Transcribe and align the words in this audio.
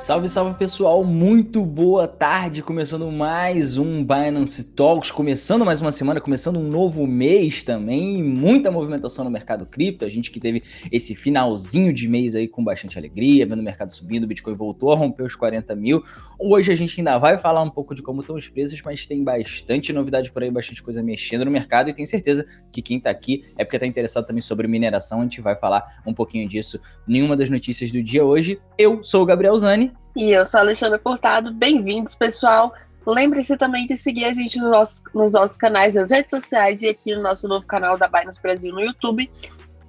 Salve, 0.00 0.28
salve 0.28 0.56
pessoal, 0.56 1.04
muito 1.04 1.62
boa 1.62 2.08
tarde, 2.08 2.62
começando 2.62 3.12
mais 3.12 3.76
um 3.76 4.02
Binance 4.02 4.72
Talks, 4.72 5.10
começando 5.10 5.62
mais 5.62 5.82
uma 5.82 5.92
semana, 5.92 6.22
começando 6.22 6.58
um 6.58 6.66
novo 6.66 7.06
mês 7.06 7.62
também, 7.62 8.22
muita 8.22 8.70
movimentação 8.70 9.26
no 9.26 9.30
mercado 9.30 9.66
cripto, 9.66 10.06
a 10.06 10.08
gente 10.08 10.30
que 10.30 10.40
teve 10.40 10.62
esse 10.90 11.14
finalzinho 11.14 11.92
de 11.92 12.08
mês 12.08 12.34
aí 12.34 12.48
com 12.48 12.64
bastante 12.64 12.96
alegria, 12.96 13.46
vendo 13.46 13.60
o 13.60 13.62
mercado 13.62 13.92
subindo, 13.92 14.24
o 14.24 14.26
Bitcoin 14.26 14.54
voltou 14.54 14.90
a 14.90 14.96
romper 14.96 15.22
os 15.22 15.36
40 15.36 15.76
mil, 15.76 16.02
hoje 16.38 16.72
a 16.72 16.74
gente 16.74 16.98
ainda 16.98 17.18
vai 17.18 17.36
falar 17.36 17.62
um 17.62 17.70
pouco 17.70 17.94
de 17.94 18.02
como 18.02 18.22
estão 18.22 18.36
os 18.36 18.48
preços, 18.48 18.80
mas 18.82 19.04
tem 19.04 19.22
bastante 19.22 19.92
novidade 19.92 20.32
por 20.32 20.42
aí, 20.42 20.50
bastante 20.50 20.82
coisa 20.82 21.02
mexendo 21.02 21.44
no 21.44 21.50
mercado 21.50 21.90
e 21.90 21.92
tenho 21.92 22.08
certeza 22.08 22.46
que 22.72 22.80
quem 22.80 22.98
tá 22.98 23.10
aqui 23.10 23.44
é 23.58 23.64
porque 23.64 23.78
tá 23.78 23.86
interessado 23.86 24.26
também 24.26 24.40
sobre 24.40 24.66
mineração, 24.66 25.20
a 25.20 25.24
gente 25.24 25.42
vai 25.42 25.54
falar 25.54 26.00
um 26.06 26.14
pouquinho 26.14 26.48
disso 26.48 26.80
em 27.06 27.22
uma 27.22 27.36
das 27.36 27.50
notícias 27.50 27.90
do 27.90 28.02
dia 28.02 28.24
hoje. 28.24 28.58
Eu 28.78 29.04
sou 29.04 29.22
o 29.22 29.26
Gabriel 29.26 29.56
Zani, 29.58 29.89
e 30.16 30.32
eu 30.32 30.44
sou 30.44 30.58
a 30.58 30.62
Alexandra 30.62 30.98
Portado. 30.98 31.52
Bem-vindos, 31.52 32.14
pessoal. 32.14 32.72
Lembre-se 33.06 33.56
também 33.56 33.86
de 33.86 33.96
seguir 33.96 34.24
a 34.24 34.32
gente 34.32 34.58
nos 34.58 34.70
nossos, 34.70 35.02
nos 35.14 35.32
nossos 35.32 35.56
canais 35.56 35.94
nas 35.94 36.10
redes 36.10 36.30
sociais 36.30 36.82
e 36.82 36.88
aqui 36.88 37.14
no 37.14 37.22
nosso 37.22 37.48
novo 37.48 37.66
canal 37.66 37.96
da 37.96 38.08
Binance 38.08 38.40
Brasil 38.40 38.72
no 38.72 38.80
YouTube. 38.80 39.30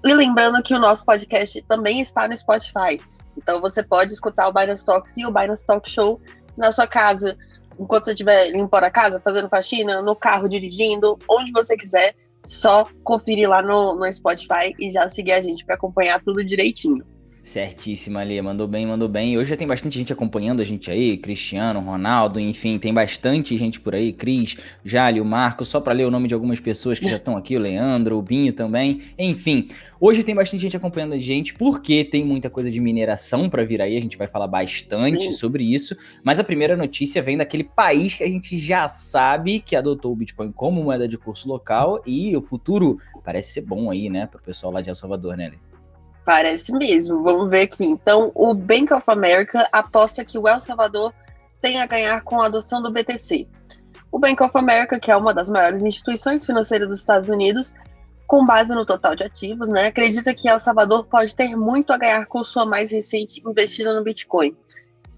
E 0.04 0.14
lembrando 0.14 0.62
que 0.64 0.74
o 0.74 0.80
nosso 0.80 1.04
podcast 1.06 1.62
também 1.64 2.02
está 2.02 2.28
no 2.28 2.38
Spotify. 2.38 3.02
Então 3.38 3.60
você 3.60 3.84
pode 3.84 4.14
escutar 4.14 4.48
o 4.48 4.54
Binance 4.54 4.86
Talks 4.86 5.18
e 5.18 5.26
o 5.26 5.32
Binance 5.32 5.66
Talk 5.66 5.90
Show 5.90 6.22
na 6.56 6.72
sua 6.72 6.88
casa, 6.88 7.38
enquanto 7.80 8.06
você 8.06 8.12
estiver 8.12 8.52
limpando 8.52 8.84
a 8.84 8.92
casa, 8.92 9.22
fazendo 9.24 9.50
faxina, 9.50 10.02
no 10.02 10.16
carro, 10.16 10.48
dirigindo, 10.48 11.18
onde 11.30 11.52
você 11.52 11.76
quiser. 11.76 12.16
Só 12.44 12.88
conferir 13.04 13.48
lá 13.48 13.62
no, 13.62 13.94
no 13.94 14.12
Spotify 14.12 14.74
e 14.80 14.90
já 14.90 15.08
seguir 15.08 15.34
a 15.34 15.42
gente 15.42 15.64
para 15.64 15.76
acompanhar 15.76 16.20
tudo 16.24 16.44
direitinho. 16.44 17.06
Certíssima 17.44 18.20
ali, 18.20 18.40
mandou 18.40 18.68
bem, 18.68 18.86
mandou 18.86 19.10
bem. 19.10 19.38
Hoje 19.38 19.50
já 19.50 19.58
tem 19.58 19.68
bastante 19.68 19.98
gente 19.98 20.14
acompanhando 20.14 20.62
a 20.62 20.64
gente 20.64 20.92
aí, 20.92 21.18
Cristiano, 21.18 21.80
Ronaldo, 21.80 22.40
enfim, 22.40 22.78
tem 22.78 22.94
bastante 22.94 23.58
gente 23.58 23.80
por 23.80 23.96
aí, 23.96 24.14
Cris, 24.14 24.56
Jálio, 24.86 25.26
Marco, 25.26 25.66
só 25.66 25.82
para 25.82 25.92
ler 25.92 26.06
o 26.06 26.12
nome 26.12 26.28
de 26.28 26.36
algumas 26.36 26.60
pessoas 26.60 27.00
que 27.00 27.10
já 27.10 27.18
estão 27.18 27.36
aqui, 27.36 27.58
o 27.58 27.60
Leandro, 27.60 28.18
o 28.18 28.22
Binho 28.22 28.54
também. 28.54 29.02
Enfim, 29.18 29.68
hoje 30.00 30.24
tem 30.24 30.36
bastante 30.36 30.62
gente 30.62 30.78
acompanhando 30.78 31.14
a 31.14 31.18
gente, 31.18 31.56
porque 31.56 32.06
tem 32.06 32.24
muita 32.24 32.48
coisa 32.48 32.70
de 32.70 32.80
mineração 32.80 33.50
para 33.50 33.66
vir 33.66 33.82
aí, 33.82 33.98
a 33.98 34.02
gente 34.02 34.18
vai 34.18 34.28
falar 34.28 34.48
bastante 34.48 35.32
sobre 35.32 35.64
isso. 35.64 35.98
Mas 36.24 36.40
a 36.40 36.44
primeira 36.44 36.78
notícia 36.78 37.24
vem 37.24 37.38
daquele 37.38 37.64
país 37.64 38.14
que 38.14 38.24
a 38.24 38.30
gente 38.30 38.58
já 38.60 38.88
sabe 38.88 39.60
que 39.60 39.76
adotou 39.76 40.12
o 40.12 40.16
Bitcoin 40.16 40.52
como 40.52 40.84
moeda 40.84 41.08
de 41.08 41.18
curso 41.18 41.50
local 41.50 42.02
e 42.06 42.38
o 42.38 42.42
futuro 42.42 43.00
parece 43.26 43.54
ser 43.54 43.62
bom 43.62 43.90
aí, 43.90 44.10
né, 44.10 44.28
pro 44.28 44.42
pessoal 44.42 44.72
lá 44.72 44.80
de 44.80 44.90
El 44.90 44.96
Salvador, 44.96 45.36
né, 45.36 45.50
Lê? 45.50 45.71
Parece 46.26 46.72
mesmo. 46.74 47.24
Vamos 47.24 47.50
ver 47.50 47.62
aqui. 47.62 47.86
Então, 47.86 48.32
o 48.36 48.54
Bank 48.54 48.94
of 48.94 49.04
America 49.08 49.68
aposta 49.72 50.24
que 50.24 50.38
o 50.38 50.48
El 50.48 50.62
Salvador 50.62 51.14
tem 51.62 51.82
a 51.82 51.86
ganhar 51.86 52.22
com 52.22 52.42
a 52.42 52.46
adoção 52.46 52.82
do 52.82 52.92
BTC. 52.92 53.48
O 54.12 54.20
Bank 54.20 54.42
of 54.44 54.58
America, 54.58 55.00
que 55.00 55.12
é 55.12 55.16
uma 55.16 55.34
das 55.34 55.50
maiores 55.50 55.84
instituições 55.84 56.46
financeiras 56.46 56.88
dos 56.88 57.00
Estados 57.00 57.30
Unidos, 57.30 57.74
com 58.28 58.46
base 58.46 58.74
no 58.74 58.86
total 58.86 59.16
de 59.16 59.24
ativos, 59.24 59.70
né, 59.70 59.88
acredita 59.88 60.34
que 60.34 60.48
El 60.48 60.60
Salvador 60.60 61.06
pode 61.06 61.36
ter 61.36 61.56
muito 61.56 61.92
a 61.92 61.98
ganhar 61.98 62.26
com 62.26 62.44
sua 62.44 62.66
mais 62.66 62.92
recente 62.92 63.42
investida 63.46 63.94
no 63.94 64.04
Bitcoin. 64.04 64.56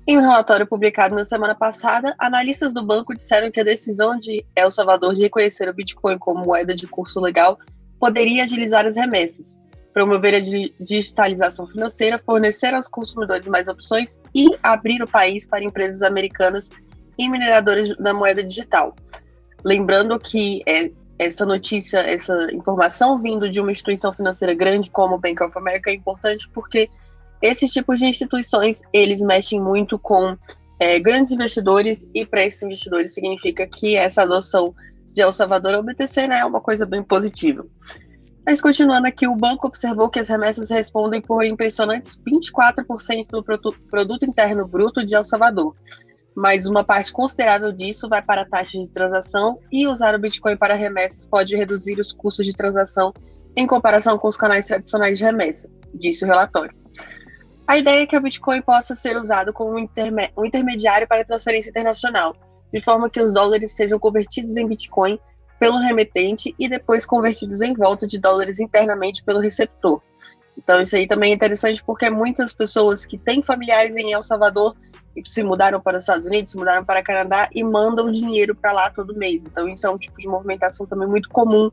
Em 0.05 0.17
um 0.17 0.21
relatório 0.21 0.67
publicado 0.67 1.15
na 1.15 1.23
semana 1.23 1.55
passada, 1.55 2.15
analistas 2.17 2.73
do 2.73 2.83
banco 2.83 3.15
disseram 3.15 3.49
que 3.49 3.59
a 3.59 3.63
decisão 3.63 4.17
de 4.17 4.45
El 4.55 4.69
Salvador 4.69 5.15
de 5.15 5.21
reconhecer 5.21 5.69
o 5.69 5.73
Bitcoin 5.73 6.17
como 6.17 6.43
moeda 6.43 6.75
de 6.75 6.87
curso 6.87 7.19
legal 7.19 7.57
poderia 7.99 8.43
agilizar 8.43 8.85
as 8.85 8.95
remessas, 8.95 9.57
promover 9.93 10.33
a 10.35 10.39
digitalização 10.79 11.67
financeira, 11.67 12.19
fornecer 12.25 12.73
aos 12.73 12.87
consumidores 12.87 13.47
mais 13.47 13.67
opções 13.67 14.19
e 14.33 14.47
abrir 14.63 15.01
o 15.01 15.07
país 15.07 15.45
para 15.45 15.63
empresas 15.63 16.01
americanas 16.01 16.69
e 17.17 17.29
mineradoras 17.29 17.95
da 17.97 18.13
moeda 18.13 18.43
digital. 18.43 18.95
Lembrando 19.63 20.19
que 20.19 20.61
é, 20.67 20.91
essa 21.19 21.45
notícia, 21.45 21.99
essa 21.99 22.35
informação 22.51 23.21
vindo 23.21 23.47
de 23.47 23.59
uma 23.59 23.71
instituição 23.71 24.11
financeira 24.11 24.53
grande 24.53 24.89
como 24.89 25.15
o 25.15 25.19
Bank 25.19 25.41
of 25.43 25.57
America 25.57 25.91
é 25.91 25.93
importante 25.93 26.49
porque 26.49 26.89
esses 27.41 27.71
tipos 27.71 27.99
de 27.99 28.05
instituições 28.05 28.81
eles 28.91 29.21
mexem 29.21 29.61
muito 29.61 29.99
com 29.99 30.35
é, 30.79 30.99
grandes 30.99 31.31
investidores 31.31 32.09
e 32.13 32.25
para 32.25 32.43
esses 32.43 32.63
investidores 32.63 33.13
significa 33.13 33.67
que 33.67 33.95
essa 33.95 34.23
adoção 34.23 34.73
de 35.11 35.21
El 35.21 35.31
Salvador 35.31 35.75
ao 35.75 35.83
BTC 35.83 36.27
né, 36.27 36.39
é 36.39 36.45
uma 36.45 36.59
coisa 36.59 36.85
bem 36.85 37.03
positiva. 37.03 37.65
Mas 38.45 38.59
continuando 38.59 39.07
aqui, 39.07 39.25
o 39.27 39.35
banco 39.35 39.67
observou 39.67 40.09
que 40.09 40.19
as 40.19 40.27
remessas 40.27 40.69
respondem 40.69 41.21
por 41.21 41.45
impressionantes 41.45 42.17
24% 42.17 43.27
do 43.29 43.43
produto 43.89 44.25
interno 44.25 44.67
bruto 44.67 45.05
de 45.05 45.15
El 45.15 45.23
Salvador. 45.23 45.73
Mas 46.35 46.65
uma 46.65 46.83
parte 46.83 47.13
considerável 47.13 47.71
disso 47.71 48.09
vai 48.09 48.21
para 48.21 48.43
taxas 48.43 48.87
de 48.87 48.91
transação 48.91 49.59
e 49.71 49.87
usar 49.87 50.13
o 50.15 50.19
Bitcoin 50.19 50.57
para 50.57 50.73
remessas 50.73 51.25
pode 51.25 51.55
reduzir 51.55 51.99
os 51.99 52.11
custos 52.11 52.45
de 52.45 52.53
transação 52.53 53.13
em 53.55 53.67
comparação 53.67 54.17
com 54.17 54.27
os 54.27 54.35
canais 54.35 54.65
tradicionais 54.65 55.17
de 55.17 55.23
remessa, 55.23 55.69
disse 55.93 56.25
o 56.25 56.27
relatório. 56.27 56.75
A 57.67 57.77
ideia 57.77 58.03
é 58.03 58.05
que 58.05 58.17
o 58.17 58.21
Bitcoin 58.21 58.61
possa 58.61 58.93
ser 58.93 59.15
usado 59.15 59.53
como 59.53 59.77
um, 59.77 60.45
intermediário 60.45 61.07
para 61.07 61.23
transferência 61.23 61.69
internacional, 61.69 62.35
de 62.73 62.81
forma 62.81 63.09
que 63.09 63.21
os 63.21 63.31
dólares 63.31 63.75
sejam 63.75 63.99
convertidos 63.99 64.57
em 64.57 64.67
Bitcoin 64.67 65.19
pelo 65.63 65.77
remetente 65.77 66.53
e 66.59 66.67
depois 66.67 67.05
convertidos 67.05 67.61
em 67.61 67.73
volta 67.73 68.05
de 68.05 68.19
dólares 68.19 68.59
internamente 68.59 69.23
pelo 69.23 69.39
receptor. 69.39 70.01
Então 70.57 70.81
isso 70.81 70.93
aí 70.97 71.07
também 71.07 71.31
é 71.31 71.35
interessante 71.35 71.81
porque 71.81 72.09
muitas 72.09 72.53
pessoas 72.53 73.05
que 73.05 73.17
têm 73.17 73.41
familiares 73.41 73.95
em 73.95 74.11
El 74.11 74.23
Salvador 74.23 74.75
se 75.23 75.41
mudaram 75.41 75.79
para 75.79 75.97
os 75.97 76.03
Estados 76.03 76.25
Unidos, 76.25 76.51
se 76.51 76.57
mudaram 76.57 76.83
para 76.83 77.01
Canadá 77.01 77.47
e 77.53 77.63
mandam 77.63 78.11
dinheiro 78.11 78.53
para 78.53 78.73
lá 78.73 78.89
todo 78.89 79.15
mês. 79.15 79.45
Então 79.45 79.69
isso 79.69 79.87
é 79.87 79.89
um 79.89 79.97
tipo 79.97 80.17
de 80.17 80.27
movimentação 80.27 80.85
também 80.85 81.07
muito 81.07 81.29
comum 81.29 81.71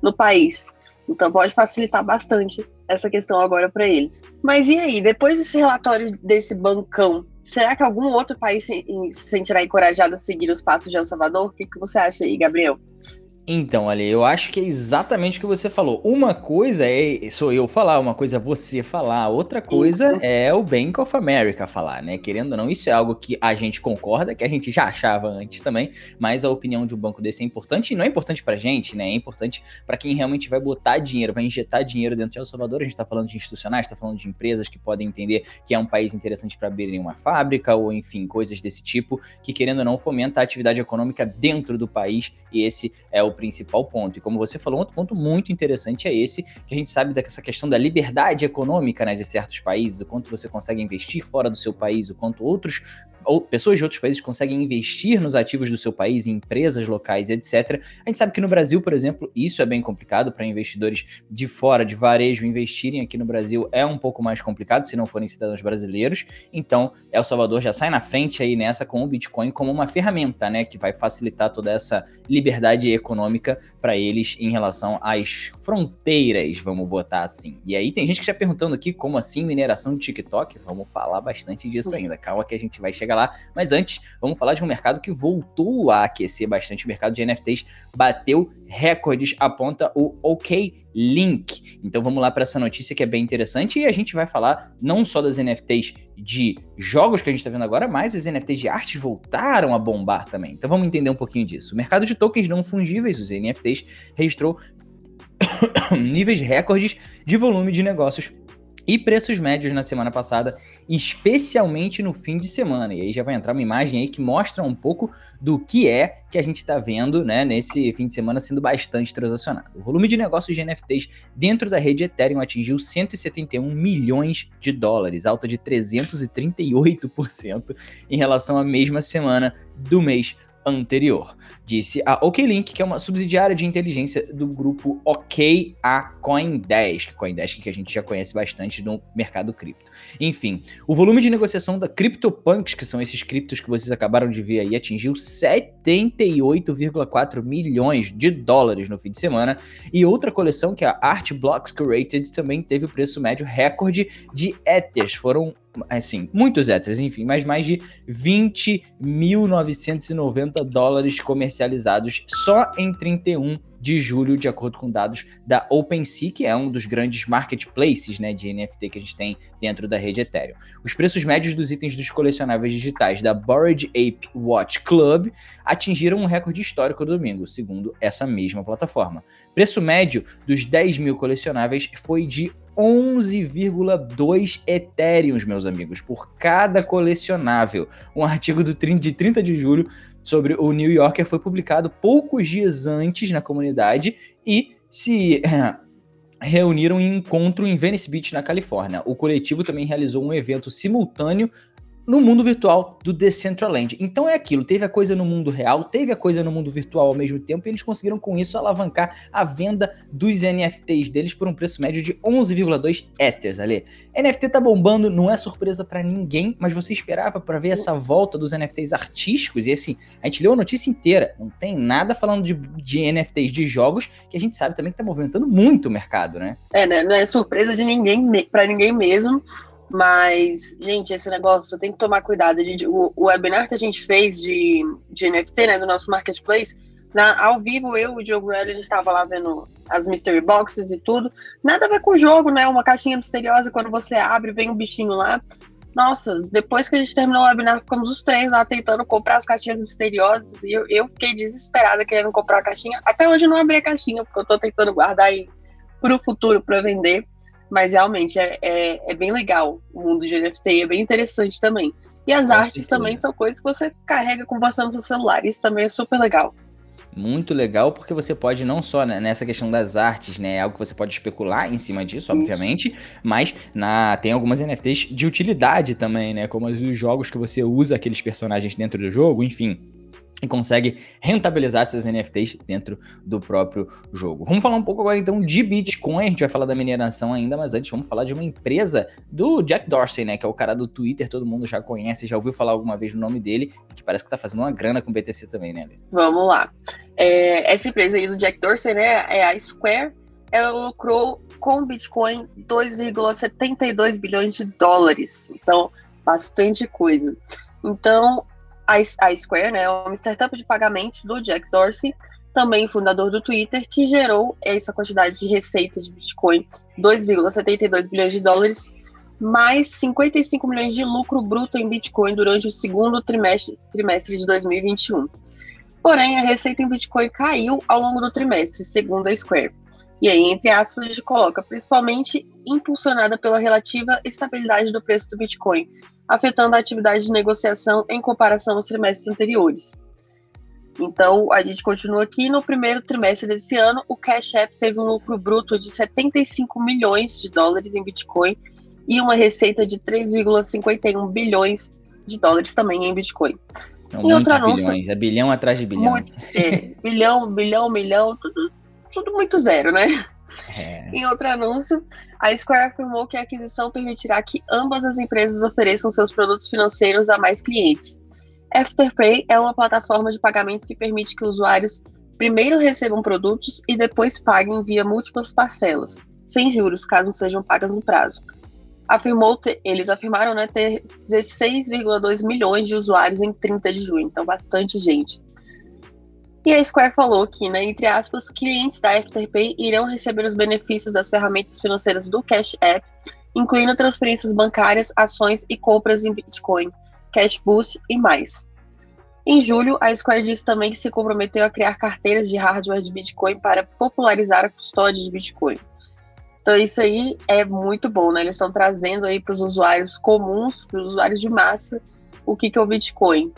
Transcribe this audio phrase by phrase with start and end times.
[0.00, 0.68] no país.
[1.08, 4.22] Então pode facilitar bastante essa questão agora para eles.
[4.40, 9.24] Mas e aí, depois desse relatório desse bancão, será que algum outro país se, se
[9.24, 11.46] sentirá encorajado a seguir os passos de El Salvador?
[11.46, 12.78] O que, que você acha aí, Gabriel?
[13.44, 16.00] Então, ali, eu acho que é exatamente o que você falou.
[16.04, 20.62] Uma coisa é sou eu falar, uma coisa é você falar, outra coisa é o
[20.62, 22.16] Bank of America falar, né?
[22.18, 25.26] Querendo ou não, isso é algo que a gente concorda, que a gente já achava
[25.26, 28.44] antes também, mas a opinião de um banco desse é importante e não é importante
[28.44, 29.08] pra gente, né?
[29.08, 32.82] É importante para quem realmente vai botar dinheiro, vai injetar dinheiro dentro de El Salvador.
[32.82, 35.78] A gente tá falando de institucionais, tá falando de empresas que podem entender que é
[35.78, 39.84] um país interessante para abrirem uma fábrica ou enfim, coisas desse tipo, que querendo ou
[39.84, 44.18] não fomenta a atividade econômica dentro do país e esse é o principal ponto.
[44.18, 47.42] E como você falou, outro ponto muito interessante é esse, que a gente sabe dessa
[47.42, 51.56] questão da liberdade econômica né, de certos países, o quanto você consegue investir fora do
[51.56, 52.82] seu país, o quanto outros
[53.24, 57.30] ou pessoas de outros países conseguem investir nos ativos do seu país, em empresas locais,
[57.30, 57.82] etc.
[58.04, 61.46] A gente sabe que no Brasil, por exemplo, isso é bem complicado para investidores de
[61.48, 65.28] fora, de varejo, investirem aqui no Brasil é um pouco mais complicado se não forem
[65.28, 66.26] cidadãos brasileiros.
[66.52, 70.50] Então, El Salvador já sai na frente aí nessa com o Bitcoin como uma ferramenta,
[70.50, 76.88] né, que vai facilitar toda essa liberdade econômica para eles em relação às fronteiras, vamos
[76.88, 77.58] botar assim.
[77.64, 80.58] E aí tem gente que está perguntando aqui como assim mineração de TikTok?
[80.64, 82.16] Vamos falar bastante disso ainda.
[82.16, 83.32] Calma que a gente vai chegar chega lá.
[83.54, 86.84] Mas antes, vamos falar de um mercado que voltou a aquecer bastante.
[86.84, 87.64] O mercado de NFTs
[87.94, 91.80] bateu recordes, aponta o OK Link.
[91.82, 94.74] Então vamos lá para essa notícia que é bem interessante e a gente vai falar
[94.82, 98.60] não só das NFTs de jogos que a gente está vendo agora, mas os NFTs
[98.60, 100.52] de arte voltaram a bombar também.
[100.52, 101.72] Então vamos entender um pouquinho disso.
[101.72, 103.84] O mercado de tokens não fungíveis, os NFTs,
[104.14, 104.58] registrou
[105.98, 108.30] níveis recordes de volume de negócios
[108.86, 110.56] e preços médios na semana passada,
[110.88, 112.94] especialmente no fim de semana.
[112.94, 116.20] E aí já vai entrar uma imagem aí que mostra um pouco do que é
[116.30, 119.70] que a gente está vendo né, nesse fim de semana sendo bastante transacionado.
[119.74, 125.26] O volume de negócios de NFTs dentro da rede Ethereum atingiu 171 milhões de dólares,
[125.26, 127.76] alta de 338%
[128.10, 130.34] em relação à mesma semana do mês
[130.66, 137.14] anterior, disse a OKLink, que é uma subsidiária de inteligência do grupo OK a Coindesk,
[137.14, 139.90] Coindesk que a gente já conhece bastante no mercado cripto.
[140.20, 144.42] Enfim, o volume de negociação da CryptoPunks, que são esses criptos que vocês acabaram de
[144.42, 149.56] ver aí, atingiu 78,4 milhões de dólares no fim de semana,
[149.92, 154.08] e outra coleção que é a Art Blocks Curated também teve o preço médio recorde
[154.32, 155.54] de Ethers, foram
[155.88, 164.38] assim, muitos héteros, enfim, mas mais de 20.990 dólares comercializados só em 31 de julho,
[164.38, 168.88] de acordo com dados da OpenSea, que é um dos grandes marketplaces né, de NFT
[168.88, 170.54] que a gente tem dentro da rede Ethereum.
[170.84, 175.32] Os preços médios dos itens dos colecionáveis digitais da Bored Ape Watch Club
[175.64, 179.24] atingiram um recorde histórico no domingo, segundo essa mesma plataforma.
[179.52, 187.88] Preço médio dos 10 mil colecionáveis foi de 11,2 Ethereums, meus amigos, por cada colecionável.
[188.14, 189.88] Um artigo do, de 30 de julho
[190.22, 194.16] sobre o New Yorker foi publicado poucos dias antes na comunidade
[194.46, 195.42] e se
[196.40, 199.02] reuniram em encontro em Venice Beach, na Califórnia.
[199.06, 201.50] O coletivo também realizou um evento simultâneo
[202.06, 203.96] no mundo virtual do Decentraland.
[204.00, 207.08] Então é aquilo, teve a coisa no mundo real, teve a coisa no mundo virtual
[207.08, 211.48] ao mesmo tempo, e eles conseguiram com isso alavancar a venda dos NFTs deles por
[211.48, 213.84] um preço médio de 11,2 Ethers, ali.
[214.16, 218.36] NFT tá bombando, não é surpresa para ninguém, mas você esperava para ver essa volta
[218.36, 222.42] dos NFTs artísticos, e assim, a gente leu a notícia inteira, não tem nada falando
[222.42, 225.90] de, de NFTs de jogos, que a gente sabe também que tá movimentando muito o
[225.90, 226.56] mercado, né?
[226.72, 227.02] É, né?
[227.02, 229.42] Não é surpresa de ninguém, para ninguém mesmo.
[229.90, 232.64] Mas, gente, esse negócio tem que tomar cuidado.
[232.64, 236.74] Gente, o, o, webinar que a gente fez de, de NFT, né, do nosso marketplace,
[237.12, 240.40] na, ao vivo, eu e o Diogo Hélio, a gente estava lá vendo as mystery
[240.40, 241.30] boxes e tudo.
[241.62, 242.66] Nada a ver com o jogo, né?
[242.66, 245.40] Uma caixinha misteriosa, quando você abre, vem um bichinho lá.
[245.94, 249.44] Nossa, depois que a gente terminou o webinar, ficamos os três lá tentando comprar as
[249.44, 250.58] caixinhas misteriosas.
[250.62, 253.00] E eu, eu fiquei desesperada querendo comprar a caixinha.
[253.04, 255.48] Até hoje eu não abri a caixinha, porque eu estou tentando guardar aí
[256.02, 257.26] o futuro para vender.
[257.72, 261.90] Mas realmente é, é, é, bem legal o mundo de NFT, é bem interessante também.
[262.26, 265.42] E as artes também são coisas que você carrega com você no seu celular.
[265.46, 266.54] Isso também é super legal.
[267.16, 270.56] Muito legal, porque você pode não só nessa questão das artes, né?
[270.56, 273.20] É algo que você pode especular em cima disso, obviamente, Isso.
[273.22, 276.46] mas na, tem algumas NFTs de utilidade também, né?
[276.46, 279.91] Como os jogos que você usa aqueles personagens dentro do jogo, enfim
[280.40, 284.44] e consegue rentabilizar essas NFTs dentro do próprio jogo.
[284.44, 287.56] Vamos falar um pouco agora então de Bitcoin, a gente vai falar da mineração ainda,
[287.56, 290.74] mas antes vamos falar de uma empresa do Jack Dorsey, né, que é o cara
[290.74, 293.72] do Twitter, todo mundo já conhece, já ouviu falar alguma vez o no nome dele,
[293.94, 295.88] que parece que tá fazendo uma grana com o BTC também, né?
[296.10, 296.72] Vamos lá.
[297.16, 300.12] É, essa empresa aí do Jack Dorsey, né, é a Square,
[300.50, 305.90] ela lucrou com Bitcoin 2,72 bilhões de dólares, então
[306.24, 307.36] bastante coisa.
[307.84, 308.44] Então,
[308.92, 312.14] a, Square, né, é uma startup de pagamentos do Jack Dorsey,
[312.52, 316.66] também fundador do Twitter, que gerou essa quantidade de receita de Bitcoin,
[316.98, 318.90] 2,72 bilhões de dólares,
[319.40, 325.26] mais 55 milhões de lucro bruto em Bitcoin durante o segundo trimestre, trimestre de 2021.
[326.02, 329.72] Porém, a receita em Bitcoin caiu ao longo do trimestre, segundo a Square.
[330.20, 335.36] E aí, entre aspas, a gente coloca principalmente impulsionada pela relativa estabilidade do preço do
[335.36, 335.88] Bitcoin,
[336.32, 339.94] afetando a atividade de negociação em comparação aos trimestres anteriores.
[340.98, 342.48] Então, a gente continua aqui.
[342.48, 347.40] No primeiro trimestre desse ano, o Cash App teve um lucro bruto de 75 milhões
[347.40, 348.56] de dólares em Bitcoin
[349.06, 353.58] e uma receita de 3,51 bilhões de dólares também em Bitcoin.
[354.06, 356.12] Então, em outro anúncio, bilhões, é bilhão atrás de bilhão.
[356.12, 358.72] Muito, é, bilhão, bilhão, milhão, tudo,
[359.12, 360.24] tudo muito zero, né?
[360.76, 361.08] É.
[361.10, 362.04] Em outro anúncio,
[362.38, 367.28] a Square afirmou que a aquisição permitirá que ambas as empresas ofereçam seus produtos financeiros
[367.28, 368.20] a mais clientes.
[368.74, 372.02] Afterpay é uma plataforma de pagamentos que permite que usuários
[372.38, 376.16] primeiro recebam produtos e depois paguem via múltiplas parcelas,
[376.46, 378.40] sem juros, caso sejam pagas no prazo.
[379.06, 384.44] Afirmou ter, eles afirmaram né, ter 16,2 milhões de usuários em 30 de junho, então
[384.44, 385.40] bastante gente.
[386.64, 391.12] E a Square falou que, né, entre aspas, clientes da Afterpay irão receber os benefícios
[391.12, 393.04] das ferramentas financeiras do Cash App,
[393.54, 396.90] incluindo transferências bancárias, ações e compras em Bitcoin,
[397.32, 398.66] Cash Boost e mais.
[399.44, 403.10] Em julho, a Square disse também que se comprometeu a criar carteiras de hardware de
[403.10, 405.76] Bitcoin para popularizar a custódia de Bitcoin.
[406.60, 408.42] Então isso aí é muito bom, né?
[408.42, 412.00] Eles estão trazendo aí para os usuários comuns, para os usuários de massa,
[412.46, 413.52] o que, que é o Bitcoin.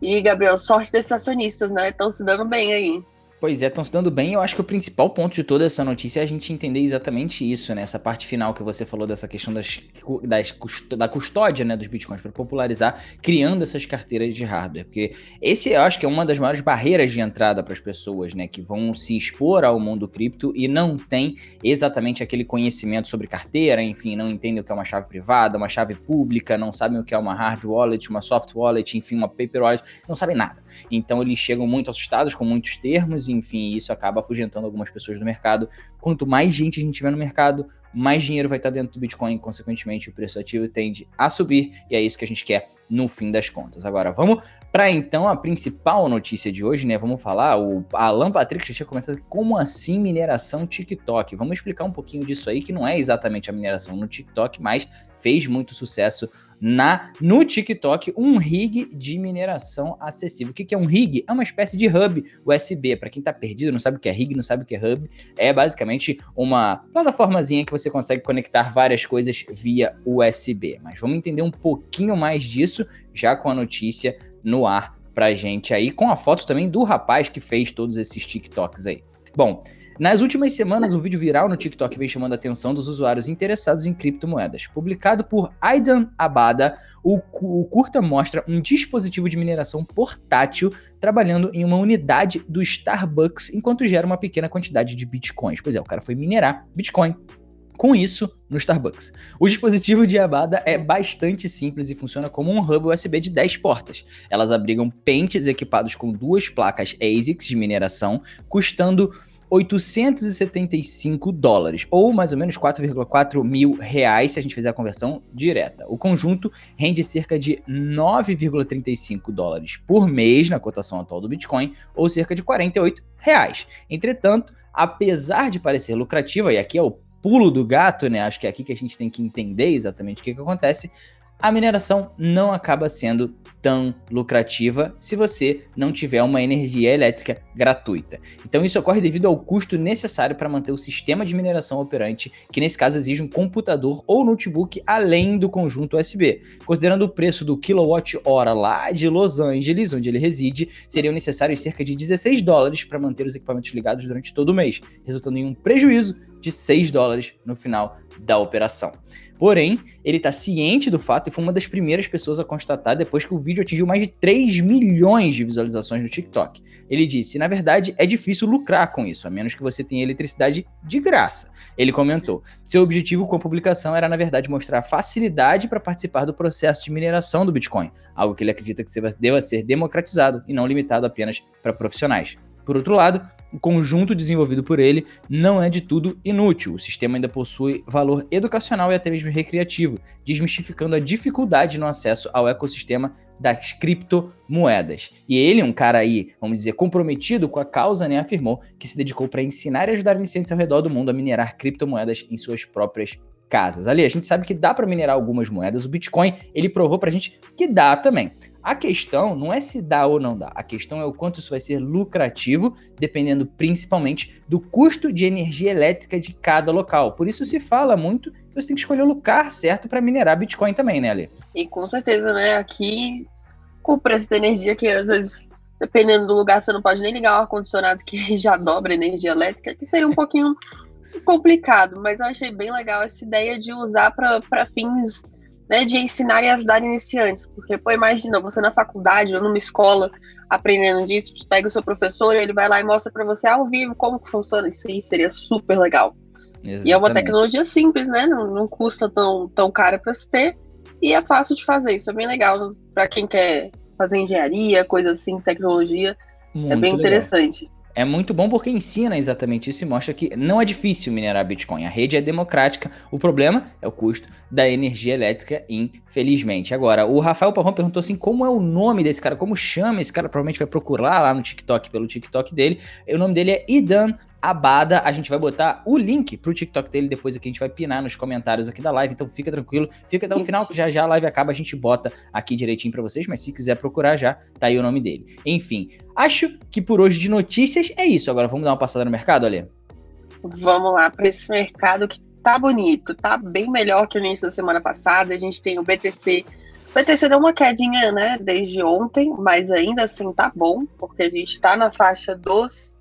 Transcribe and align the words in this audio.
E, 0.00 0.20
Gabriel, 0.20 0.58
sorte 0.58 0.92
desses 0.92 1.12
acionistas, 1.12 1.72
né? 1.72 1.88
Estão 1.88 2.10
se 2.10 2.24
dando 2.24 2.44
bem 2.44 2.72
aí. 2.72 3.04
Pois 3.46 3.62
é, 3.62 3.68
estão 3.68 3.84
se 3.84 3.92
dando 3.92 4.10
bem. 4.10 4.32
Eu 4.32 4.40
acho 4.40 4.56
que 4.56 4.60
o 4.60 4.64
principal 4.64 5.08
ponto 5.08 5.32
de 5.32 5.44
toda 5.44 5.64
essa 5.64 5.84
notícia 5.84 6.18
é 6.18 6.24
a 6.24 6.26
gente 6.26 6.52
entender 6.52 6.80
exatamente 6.80 7.48
isso, 7.48 7.72
né? 7.76 7.82
Essa 7.82 7.96
parte 7.96 8.26
final 8.26 8.52
que 8.52 8.60
você 8.60 8.84
falou 8.84 9.06
dessa 9.06 9.28
questão 9.28 9.54
das, 9.54 9.80
das 10.24 10.52
da 10.96 11.06
custódia 11.06 11.64
né, 11.64 11.76
dos 11.76 11.86
bitcoins 11.86 12.20
para 12.20 12.32
popularizar, 12.32 13.00
criando 13.22 13.62
essas 13.62 13.86
carteiras 13.86 14.34
de 14.34 14.42
hardware. 14.42 14.84
Porque 14.84 15.14
esse 15.40 15.68
eu 15.68 15.80
acho 15.82 16.00
que 16.00 16.04
é 16.04 16.08
uma 16.08 16.26
das 16.26 16.40
maiores 16.40 16.60
barreiras 16.60 17.12
de 17.12 17.20
entrada 17.20 17.62
para 17.62 17.72
as 17.72 17.78
pessoas, 17.78 18.34
né? 18.34 18.48
Que 18.48 18.60
vão 18.60 18.92
se 18.92 19.16
expor 19.16 19.64
ao 19.64 19.78
mundo 19.78 20.08
cripto 20.08 20.52
e 20.56 20.66
não 20.66 20.96
tem 20.96 21.36
exatamente 21.62 22.24
aquele 22.24 22.44
conhecimento 22.44 23.06
sobre 23.08 23.28
carteira, 23.28 23.80
enfim, 23.80 24.16
não 24.16 24.28
entendem 24.28 24.58
o 24.58 24.64
que 24.64 24.72
é 24.72 24.74
uma 24.74 24.84
chave 24.84 25.06
privada, 25.06 25.56
uma 25.56 25.68
chave 25.68 25.94
pública, 25.94 26.58
não 26.58 26.72
sabem 26.72 26.98
o 26.98 27.04
que 27.04 27.14
é 27.14 27.18
uma 27.18 27.32
hard 27.32 27.64
wallet, 27.64 28.10
uma 28.10 28.20
soft 28.20 28.52
wallet, 28.56 28.98
enfim, 28.98 29.14
uma 29.14 29.28
paper 29.28 29.62
wallet, 29.62 29.84
não 30.08 30.16
sabem 30.16 30.34
nada. 30.34 30.60
Então 30.90 31.22
eles 31.22 31.38
chegam 31.38 31.64
muito 31.64 31.88
assustados 31.88 32.34
com 32.34 32.44
muitos 32.44 32.76
termos 32.76 33.28
enfim, 33.36 33.76
isso 33.76 33.92
acaba 33.92 34.20
afugentando 34.20 34.66
algumas 34.66 34.90
pessoas 34.90 35.18
do 35.18 35.24
mercado. 35.24 35.68
Quanto 36.00 36.26
mais 36.26 36.54
gente 36.54 36.80
a 36.80 36.82
gente 36.82 36.94
tiver 36.94 37.10
no 37.10 37.16
mercado, 37.16 37.66
mais 37.94 38.22
dinheiro 38.22 38.48
vai 38.48 38.58
estar 38.58 38.70
dentro 38.70 38.92
do 38.92 39.00
Bitcoin, 39.00 39.38
consequentemente 39.38 40.10
o 40.10 40.12
preço 40.12 40.38
ativo 40.38 40.68
tende 40.68 41.08
a 41.16 41.30
subir, 41.30 41.72
e 41.90 41.96
é 41.96 42.00
isso 42.00 42.18
que 42.18 42.24
a 42.24 42.28
gente 42.28 42.44
quer 42.44 42.68
no 42.90 43.08
fim 43.08 43.30
das 43.30 43.48
contas. 43.48 43.86
Agora, 43.86 44.12
vamos 44.12 44.42
para 44.70 44.90
então 44.90 45.26
a 45.26 45.34
principal 45.34 46.06
notícia 46.06 46.52
de 46.52 46.62
hoje, 46.62 46.86
né? 46.86 46.98
Vamos 46.98 47.22
falar, 47.22 47.58
o 47.58 47.82
Alan 47.94 48.30
Patrick 48.30 48.68
já 48.68 48.74
tinha 48.74 48.86
comentado 48.86 49.22
como 49.28 49.56
assim 49.56 49.98
mineração 49.98 50.66
TikTok. 50.66 51.34
Vamos 51.34 51.54
explicar 51.54 51.84
um 51.84 51.90
pouquinho 51.90 52.26
disso 52.26 52.50
aí, 52.50 52.60
que 52.60 52.72
não 52.72 52.86
é 52.86 52.98
exatamente 52.98 53.48
a 53.48 53.52
mineração 53.54 53.96
no 53.96 54.06
TikTok, 54.06 54.60
mas 54.60 54.86
fez 55.14 55.46
muito 55.46 55.74
sucesso 55.74 56.28
na 56.60 57.12
no 57.20 57.44
TikTok 57.44 58.12
um 58.16 58.38
rig 58.38 58.86
de 58.92 59.18
mineração 59.18 59.96
acessível. 60.00 60.50
O 60.50 60.54
que, 60.54 60.64
que 60.64 60.74
é 60.74 60.78
um 60.78 60.86
rig? 60.86 61.24
É 61.26 61.32
uma 61.32 61.42
espécie 61.42 61.76
de 61.76 61.86
hub 61.86 62.24
USB. 62.44 62.96
Para 62.96 63.10
quem 63.10 63.20
está 63.20 63.32
perdido, 63.32 63.72
não 63.72 63.78
sabe 63.78 63.96
o 63.96 64.00
que 64.00 64.08
é 64.08 64.12
rig, 64.12 64.34
não 64.34 64.42
sabe 64.42 64.62
o 64.62 64.66
que 64.66 64.74
é 64.74 64.78
hub, 64.78 65.08
é 65.36 65.52
basicamente 65.52 66.18
uma 66.34 66.76
plataformazinha 66.92 67.64
que 67.64 67.72
você 67.72 67.90
consegue 67.90 68.22
conectar 68.22 68.72
várias 68.72 69.04
coisas 69.04 69.44
via 69.50 69.96
USB. 70.04 70.78
Mas 70.82 71.00
vamos 71.00 71.16
entender 71.16 71.42
um 71.42 71.50
pouquinho 71.50 72.16
mais 72.16 72.44
disso 72.44 72.86
já 73.12 73.36
com 73.36 73.50
a 73.50 73.54
notícia 73.54 74.18
no 74.42 74.66
ar 74.66 74.96
pra 75.14 75.34
gente 75.34 75.72
aí, 75.72 75.90
com 75.90 76.10
a 76.10 76.16
foto 76.16 76.46
também 76.46 76.68
do 76.68 76.82
rapaz 76.82 77.28
que 77.28 77.40
fez 77.40 77.72
todos 77.72 77.96
esses 77.96 78.24
TikToks 78.26 78.86
aí. 78.86 79.02
Bom, 79.34 79.64
nas 79.98 80.20
últimas 80.20 80.52
semanas, 80.52 80.92
um 80.92 81.00
vídeo 81.00 81.18
viral 81.18 81.48
no 81.48 81.56
TikTok 81.56 81.98
vem 81.98 82.08
chamando 82.08 82.32
a 82.32 82.34
atenção 82.34 82.74
dos 82.74 82.86
usuários 82.86 83.28
interessados 83.28 83.86
em 83.86 83.94
criptomoedas. 83.94 84.66
Publicado 84.66 85.24
por 85.24 85.52
Aidan 85.60 86.08
Abada, 86.18 86.76
o, 87.02 87.18
o 87.40 87.64
curta 87.64 88.02
mostra 88.02 88.44
um 88.46 88.60
dispositivo 88.60 89.28
de 89.28 89.36
mineração 89.36 89.84
portátil 89.84 90.70
trabalhando 91.00 91.50
em 91.54 91.64
uma 91.64 91.76
unidade 91.76 92.44
do 92.46 92.60
Starbucks 92.60 93.54
enquanto 93.54 93.86
gera 93.86 94.06
uma 94.06 94.18
pequena 94.18 94.48
quantidade 94.48 94.94
de 94.94 95.06
bitcoins. 95.06 95.60
Pois 95.62 95.74
é, 95.74 95.80
o 95.80 95.84
cara 95.84 96.02
foi 96.02 96.14
minerar 96.14 96.66
Bitcoin 96.76 97.14
com 97.76 97.94
isso 97.94 98.30
no 98.48 98.56
Starbucks. 98.56 99.12
O 99.38 99.46
dispositivo 99.46 100.06
de 100.06 100.18
Abada 100.18 100.62
é 100.66 100.76
bastante 100.78 101.48
simples 101.48 101.90
e 101.90 101.94
funciona 101.94 102.28
como 102.28 102.50
um 102.50 102.58
hub 102.58 102.88
USB 102.88 103.20
de 103.20 103.30
10 103.30 103.58
portas. 103.58 104.04
Elas 104.30 104.50
abrigam 104.50 104.90
pentes 104.90 105.46
equipados 105.46 105.94
com 105.94 106.12
duas 106.12 106.48
placas 106.48 106.96
ASICs 107.00 107.46
de 107.46 107.56
mineração, 107.56 108.22
custando 108.48 109.12
875 109.48 111.30
dólares, 111.32 111.86
ou 111.90 112.12
mais 112.12 112.32
ou 112.32 112.38
menos 112.38 112.58
4,4 112.58 113.42
mil 113.44 113.72
reais 113.72 114.32
se 114.32 114.38
a 114.38 114.42
gente 114.42 114.54
fizer 114.54 114.68
a 114.68 114.72
conversão 114.72 115.22
direta. 115.32 115.84
O 115.88 115.96
conjunto 115.96 116.52
rende 116.76 117.02
cerca 117.04 117.38
de 117.38 117.62
9,35 117.68 119.32
dólares 119.32 119.76
por 119.86 120.08
mês 120.08 120.50
na 120.50 120.58
cotação 120.58 121.00
atual 121.00 121.20
do 121.20 121.28
Bitcoin, 121.28 121.74
ou 121.94 122.08
cerca 122.08 122.34
de 122.34 122.42
48 122.42 123.02
reais. 123.18 123.66
Entretanto, 123.88 124.52
apesar 124.72 125.50
de 125.50 125.60
parecer 125.60 125.94
lucrativa, 125.94 126.52
e 126.52 126.58
aqui 126.58 126.76
é 126.76 126.82
o 126.82 126.98
pulo 127.22 127.50
do 127.50 127.64
gato, 127.64 128.08
né? 128.08 128.20
Acho 128.20 128.38
que 128.38 128.46
é 128.46 128.50
aqui 128.50 128.62
que 128.62 128.72
a 128.72 128.76
gente 128.76 128.96
tem 128.96 129.10
que 129.10 129.20
entender 129.20 129.70
exatamente 129.70 130.20
o 130.20 130.24
que, 130.24 130.34
que 130.34 130.40
acontece 130.40 130.92
a 131.38 131.52
mineração 131.52 132.10
não 132.18 132.52
acaba 132.52 132.88
sendo 132.88 133.34
tão 133.60 133.92
lucrativa 134.10 134.94
se 134.98 135.16
você 135.16 135.64
não 135.76 135.90
tiver 135.90 136.22
uma 136.22 136.40
energia 136.40 136.94
elétrica 136.94 137.42
gratuita. 137.54 138.20
Então 138.44 138.64
isso 138.64 138.78
ocorre 138.78 139.00
devido 139.00 139.26
ao 139.26 139.36
custo 139.36 139.76
necessário 139.76 140.36
para 140.36 140.48
manter 140.48 140.70
o 140.70 140.78
sistema 140.78 141.26
de 141.26 141.34
mineração 141.34 141.80
operante, 141.80 142.30
que 142.52 142.60
nesse 142.60 142.78
caso 142.78 142.96
exige 142.96 143.22
um 143.22 143.28
computador 143.28 144.04
ou 144.06 144.24
notebook 144.24 144.80
além 144.86 145.36
do 145.36 145.48
conjunto 145.48 145.96
USB. 145.96 146.42
Considerando 146.64 147.02
o 147.02 147.08
preço 147.08 147.44
do 147.44 147.58
kilowatt-hora 147.58 148.52
lá 148.52 148.92
de 148.92 149.08
Los 149.08 149.40
Angeles, 149.40 149.92
onde 149.92 150.08
ele 150.08 150.18
reside, 150.18 150.68
seriam 150.88 151.12
necessários 151.12 151.60
cerca 151.60 151.84
de 151.84 151.96
16 151.96 152.42
dólares 152.42 152.84
para 152.84 152.98
manter 152.98 153.26
os 153.26 153.34
equipamentos 153.34 153.72
ligados 153.74 154.06
durante 154.06 154.32
todo 154.32 154.50
o 154.50 154.54
mês, 154.54 154.80
resultando 155.04 155.38
em 155.38 155.44
um 155.44 155.54
prejuízo 155.54 156.14
de 156.40 156.52
6 156.52 156.92
dólares 156.92 157.34
no 157.44 157.56
final 157.56 157.98
da 158.20 158.38
operação. 158.38 158.92
Porém, 159.38 159.78
ele 160.02 160.16
está 160.16 160.32
ciente 160.32 160.90
do 160.90 160.98
fato 160.98 161.28
e 161.28 161.30
foi 161.30 161.44
uma 161.44 161.52
das 161.52 161.66
primeiras 161.66 162.06
pessoas 162.06 162.38
a 162.38 162.44
constatar 162.44 162.96
depois 162.96 163.24
que 163.24 163.34
o 163.34 163.38
vídeo 163.38 163.62
atingiu 163.62 163.86
mais 163.86 164.00
de 164.00 164.06
3 164.06 164.60
milhões 164.60 165.34
de 165.34 165.44
visualizações 165.44 166.02
no 166.02 166.08
TikTok. 166.08 166.62
Ele 166.88 167.06
disse: 167.06 167.38
na 167.38 167.46
verdade, 167.46 167.94
é 167.98 168.06
difícil 168.06 168.48
lucrar 168.48 168.90
com 168.92 169.04
isso, 169.04 169.26
a 169.26 169.30
menos 169.30 169.54
que 169.54 169.62
você 169.62 169.84
tenha 169.84 170.02
eletricidade 170.02 170.66
de 170.82 171.00
graça. 171.00 171.50
Ele 171.76 171.92
comentou: 171.92 172.42
seu 172.64 172.82
objetivo 172.82 173.26
com 173.26 173.36
a 173.36 173.40
publicação 173.40 173.94
era, 173.94 174.08
na 174.08 174.16
verdade, 174.16 174.48
mostrar 174.48 174.82
facilidade 174.82 175.68
para 175.68 175.80
participar 175.80 176.24
do 176.24 176.32
processo 176.32 176.82
de 176.82 176.90
mineração 176.90 177.44
do 177.44 177.52
Bitcoin, 177.52 177.90
algo 178.14 178.34
que 178.34 178.42
ele 178.42 178.50
acredita 178.50 178.82
que 178.82 178.90
deva 179.18 179.42
ser 179.42 179.62
democratizado 179.62 180.42
e 180.48 180.54
não 180.54 180.66
limitado 180.66 181.04
apenas 181.04 181.42
para 181.62 181.72
profissionais. 181.72 182.38
Por 182.66 182.76
outro 182.76 182.94
lado, 182.94 183.26
o 183.52 183.60
conjunto 183.60 184.14
desenvolvido 184.14 184.62
por 184.62 184.78
ele 184.80 185.06
não 185.30 185.62
é 185.62 185.70
de 185.70 185.80
tudo 185.80 186.18
inútil. 186.24 186.74
O 186.74 186.78
sistema 186.78 187.16
ainda 187.16 187.28
possui 187.28 187.82
valor 187.86 188.26
educacional 188.30 188.92
e 188.92 188.96
até 188.96 189.08
mesmo 189.08 189.30
recreativo, 189.30 189.98
desmistificando 190.26 190.96
a 190.96 191.00
dificuldade 191.00 191.78
no 191.78 191.86
acesso 191.86 192.28
ao 192.34 192.48
ecossistema 192.48 193.14
das 193.38 193.72
criptomoedas. 193.72 195.10
E 195.28 195.38
ele, 195.38 195.62
um 195.62 195.72
cara 195.72 195.98
aí, 195.98 196.32
vamos 196.40 196.58
dizer, 196.58 196.72
comprometido 196.72 197.48
com 197.48 197.60
a 197.60 197.64
causa, 197.64 198.08
né, 198.08 198.18
afirmou 198.18 198.60
que 198.78 198.88
se 198.88 198.96
dedicou 198.96 199.28
para 199.28 199.42
ensinar 199.42 199.88
e 199.88 199.92
ajudar 199.92 200.16
iniciantes 200.16 200.50
ao 200.50 200.58
redor 200.58 200.80
do 200.80 200.90
mundo 200.90 201.10
a 201.10 201.14
minerar 201.14 201.56
criptomoedas 201.56 202.26
em 202.30 202.36
suas 202.36 202.64
próprias 202.64 203.18
casas. 203.48 203.86
Ali, 203.86 204.04
a 204.04 204.08
gente 204.08 204.26
sabe 204.26 204.44
que 204.44 204.54
dá 204.54 204.74
para 204.74 204.86
minerar 204.86 205.14
algumas 205.14 205.48
moedas. 205.48 205.84
O 205.84 205.88
Bitcoin, 205.88 206.34
ele 206.54 206.68
provou 206.68 206.98
para 206.98 207.10
a 207.10 207.12
gente 207.12 207.38
que 207.56 207.68
dá 207.68 207.96
também. 207.96 208.32
A 208.66 208.74
questão 208.74 209.36
não 209.36 209.52
é 209.52 209.60
se 209.60 209.80
dá 209.80 210.06
ou 210.06 210.18
não 210.18 210.36
dá, 210.36 210.50
a 210.52 210.60
questão 210.60 211.00
é 211.00 211.04
o 211.04 211.12
quanto 211.12 211.38
isso 211.38 211.50
vai 211.50 211.60
ser 211.60 211.78
lucrativo, 211.78 212.76
dependendo 212.98 213.46
principalmente 213.46 214.42
do 214.48 214.58
custo 214.58 215.12
de 215.12 215.24
energia 215.24 215.70
elétrica 215.70 216.18
de 216.18 216.34
cada 216.34 216.72
local. 216.72 217.12
Por 217.12 217.28
isso 217.28 217.44
se 217.44 217.60
fala 217.60 217.96
muito 217.96 218.32
que 218.32 218.54
você 218.56 218.66
tem 218.66 218.74
que 218.74 218.80
escolher 218.80 219.02
o 219.02 219.06
lugar 219.06 219.52
certo 219.52 219.88
para 219.88 220.00
minerar 220.00 220.36
Bitcoin 220.36 220.74
também, 220.74 221.00
né, 221.00 221.10
Ali? 221.10 221.30
E 221.54 221.64
com 221.64 221.86
certeza, 221.86 222.32
né? 222.32 222.56
Aqui, 222.56 223.28
com 223.84 223.92
o 223.92 224.00
preço 224.00 224.28
da 224.28 224.36
energia, 224.36 224.74
que 224.74 224.88
às 224.88 225.06
vezes, 225.06 225.46
dependendo 225.78 226.26
do 226.26 226.34
lugar, 226.34 226.60
você 226.60 226.72
não 226.72 226.82
pode 226.82 227.00
nem 227.00 227.12
ligar 227.12 227.38
o 227.38 227.42
ar-condicionado 227.42 228.04
que 228.04 228.16
já 228.36 228.56
dobra 228.56 228.90
a 228.90 228.96
energia 228.96 229.30
elétrica, 229.30 229.76
que 229.76 229.86
seria 229.86 230.08
um 230.08 230.12
pouquinho 230.12 230.56
complicado, 231.24 232.00
mas 232.02 232.18
eu 232.18 232.26
achei 232.26 232.50
bem 232.50 232.72
legal 232.72 233.00
essa 233.00 233.24
ideia 233.24 233.60
de 233.60 233.72
usar 233.72 234.10
para 234.10 234.66
fins 234.74 235.22
né, 235.68 235.84
de 235.84 235.96
ensinar 235.96 236.42
e 236.42 236.48
ajudar 236.50 236.82
iniciantes. 236.82 237.46
Porque, 237.46 237.76
pô, 237.76 237.90
imagina, 237.90 238.40
você 238.40 238.60
na 238.60 238.70
faculdade 238.70 239.34
ou 239.34 239.42
numa 239.42 239.58
escola 239.58 240.10
aprendendo 240.48 241.04
disso, 241.06 241.34
pega 241.48 241.66
o 241.66 241.70
seu 241.70 241.82
professor 241.82 242.34
e 242.34 242.38
ele 242.38 242.52
vai 242.52 242.68
lá 242.68 242.80
e 242.80 242.84
mostra 242.84 243.12
para 243.12 243.24
você 243.24 243.48
ao 243.48 243.68
vivo 243.68 243.94
como 243.94 244.18
que 244.18 244.30
funciona 244.30 244.68
isso 244.68 244.88
aí, 244.88 245.02
seria 245.02 245.30
super 245.30 245.78
legal. 245.78 246.16
Exatamente. 246.62 246.88
E 246.88 246.92
é 246.92 246.96
uma 246.96 247.12
tecnologia 247.12 247.64
simples, 247.64 248.08
né? 248.08 248.26
Não, 248.26 248.52
não 248.52 248.66
custa 248.66 249.08
tão, 249.08 249.48
tão 249.48 249.70
cara 249.70 249.98
para 249.98 250.14
se 250.14 250.28
ter 250.28 250.56
e 251.02 251.12
é 251.12 251.20
fácil 251.20 251.56
de 251.56 251.64
fazer. 251.64 251.96
Isso 251.96 252.10
é 252.10 252.12
bem 252.12 252.26
legal 252.26 252.74
para 252.94 253.08
quem 253.08 253.26
quer 253.26 253.70
fazer 253.98 254.18
engenharia, 254.18 254.84
coisa 254.84 255.12
assim, 255.12 255.40
tecnologia. 255.40 256.16
Muito 256.54 256.72
é 256.72 256.76
bem 256.76 256.92
legal. 256.92 257.00
interessante 257.00 257.70
é 257.96 258.04
muito 258.04 258.34
bom 258.34 258.46
porque 258.46 258.68
ensina 258.68 259.16
exatamente 259.16 259.70
isso 259.70 259.82
e 259.82 259.86
mostra 259.88 260.12
que 260.12 260.36
não 260.36 260.60
é 260.60 260.66
difícil 260.66 261.10
minerar 261.10 261.42
Bitcoin. 261.46 261.86
A 261.86 261.88
rede 261.88 262.14
é 262.14 262.20
democrática. 262.20 262.90
O 263.10 263.18
problema 263.18 263.68
é 263.80 263.88
o 263.88 263.90
custo 263.90 264.28
da 264.50 264.68
energia 264.68 265.14
elétrica, 265.14 265.64
infelizmente. 265.66 266.74
Agora, 266.74 267.06
o 267.06 267.18
Rafael 267.20 267.54
Pavão 267.54 267.72
perguntou 267.72 268.00
assim: 268.00 268.14
como 268.14 268.44
é 268.44 268.50
o 268.50 268.60
nome 268.60 269.02
desse 269.02 269.20
cara? 269.20 269.34
Como 269.34 269.56
chama 269.56 270.02
esse 270.02 270.12
cara? 270.12 270.28
Provavelmente 270.28 270.58
vai 270.58 270.68
procurar 270.68 271.20
lá 271.22 271.32
no 271.32 271.40
TikTok, 271.40 271.88
pelo 271.88 272.06
TikTok 272.06 272.54
dele. 272.54 272.78
O 273.08 273.16
nome 273.16 273.32
dele 273.32 273.52
é 273.52 273.64
Idan 273.66 274.12
Abada. 274.50 275.00
A 275.04 275.12
gente 275.12 275.30
vai 275.30 275.38
botar 275.38 275.82
o 275.84 275.96
link 275.96 276.36
pro 276.36 276.54
TikTok 276.54 276.90
dele 276.90 277.08
depois 277.08 277.36
aqui, 277.36 277.48
a 277.48 277.52
gente 277.52 277.60
vai 277.60 277.68
pinar 277.68 278.02
nos 278.02 278.16
comentários 278.16 278.68
aqui 278.68 278.80
da 278.80 278.90
live, 278.90 279.14
então 279.14 279.28
fica 279.28 279.50
tranquilo, 279.50 279.88
fica 280.08 280.26
até 280.26 280.34
o 280.34 280.44
final, 280.44 280.66
que 280.66 280.74
já 280.74 280.90
já 280.90 281.04
a 281.04 281.06
live 281.06 281.26
acaba, 281.26 281.50
a 281.50 281.54
gente 281.54 281.74
bota 281.74 282.12
aqui 282.32 282.56
direitinho 282.56 282.92
para 282.92 283.02
vocês, 283.02 283.26
mas 283.26 283.40
se 283.40 283.52
quiser 283.52 283.76
procurar 283.76 284.16
já, 284.16 284.34
tá 284.58 284.66
aí 284.66 284.78
o 284.78 284.82
nome 284.82 285.00
dele. 285.00 285.36
Enfim, 285.44 285.90
acho 286.14 286.58
que 286.70 286.80
por 286.80 287.00
hoje 287.00 287.18
de 287.18 287.28
notícias 287.28 287.92
é 287.96 288.04
isso. 288.04 288.30
Agora 288.30 288.48
vamos 288.48 288.64
dar 288.64 288.70
uma 288.70 288.78
passada 288.78 289.04
no 289.04 289.10
mercado, 289.10 289.46
Alê? 289.46 289.66
vamos 290.42 290.92
lá 290.92 291.10
para 291.10 291.28
esse 291.28 291.50
mercado 291.50 292.06
que 292.08 292.20
tá 292.42 292.58
bonito, 292.58 293.14
tá 293.14 293.36
bem 293.36 293.70
melhor 293.70 294.06
que 294.06 294.18
o 294.18 294.20
início 294.20 294.46
da 294.46 294.50
semana 294.50 294.80
passada. 294.80 295.34
A 295.34 295.38
gente 295.38 295.60
tem 295.60 295.78
o 295.78 295.82
BTC. 295.82 296.44
O 296.90 296.94
BTC 296.94 297.28
deu 297.28 297.38
uma 297.38 297.52
quedinha, 297.52 298.12
né, 298.12 298.38
desde 298.40 298.82
ontem, 298.82 299.34
mas 299.38 299.70
ainda 299.70 300.04
assim 300.04 300.32
tá 300.32 300.50
bom, 300.54 300.86
porque 300.98 301.24
a 301.24 301.30
gente 301.30 301.60
tá 301.60 301.76
na 301.76 301.90
faixa 301.90 302.34
dos. 302.34 302.94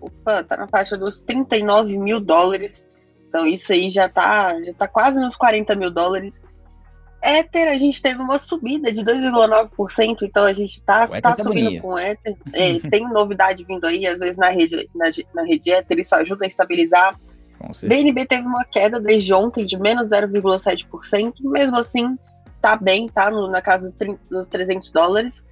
Opa, 0.00 0.42
tá 0.42 0.56
na 0.56 0.68
faixa 0.68 0.96
dos 0.96 1.22
39 1.22 1.96
mil 1.98 2.20
dólares. 2.20 2.86
Então 3.28 3.46
isso 3.46 3.72
aí 3.72 3.90
já 3.90 4.08
tá, 4.08 4.62
já 4.62 4.72
tá 4.74 4.88
quase 4.88 5.18
nos 5.20 5.36
40 5.36 5.74
mil 5.76 5.90
dólares. 5.90 6.42
Ether, 7.22 7.68
a 7.68 7.78
gente 7.78 8.00
teve 8.00 8.22
uma 8.22 8.38
subida 8.38 8.92
de 8.92 9.02
2,9%, 9.02 10.22
então 10.22 10.44
a 10.44 10.52
gente 10.52 10.80
tá, 10.82 11.06
tá 11.06 11.34
subindo 11.34 11.80
com 11.80 11.98
Ether. 11.98 12.36
É, 12.52 12.78
tem 12.88 13.08
novidade 13.08 13.64
vindo 13.64 13.84
aí, 13.84 14.06
às 14.06 14.20
vezes 14.20 14.36
na 14.36 14.48
rede, 14.48 14.88
na, 14.94 15.06
na 15.34 15.42
rede 15.42 15.72
Ether, 15.72 15.98
isso 15.98 16.14
ajuda 16.14 16.44
a 16.44 16.48
estabilizar. 16.48 17.18
BNB 17.82 18.26
teve 18.26 18.46
uma 18.46 18.64
queda 18.64 19.00
desde 19.00 19.32
ontem 19.34 19.64
de 19.64 19.78
menos 19.78 20.10
0,7%, 20.10 21.32
mesmo 21.40 21.78
assim 21.78 22.16
tá 22.60 22.76
bem, 22.76 23.08
tá 23.08 23.30
no, 23.30 23.48
na 23.48 23.60
casa 23.60 23.84
dos, 23.84 23.92
30, 23.94 24.20
dos 24.30 24.48
300 24.48 24.90
dólares. 24.90 25.44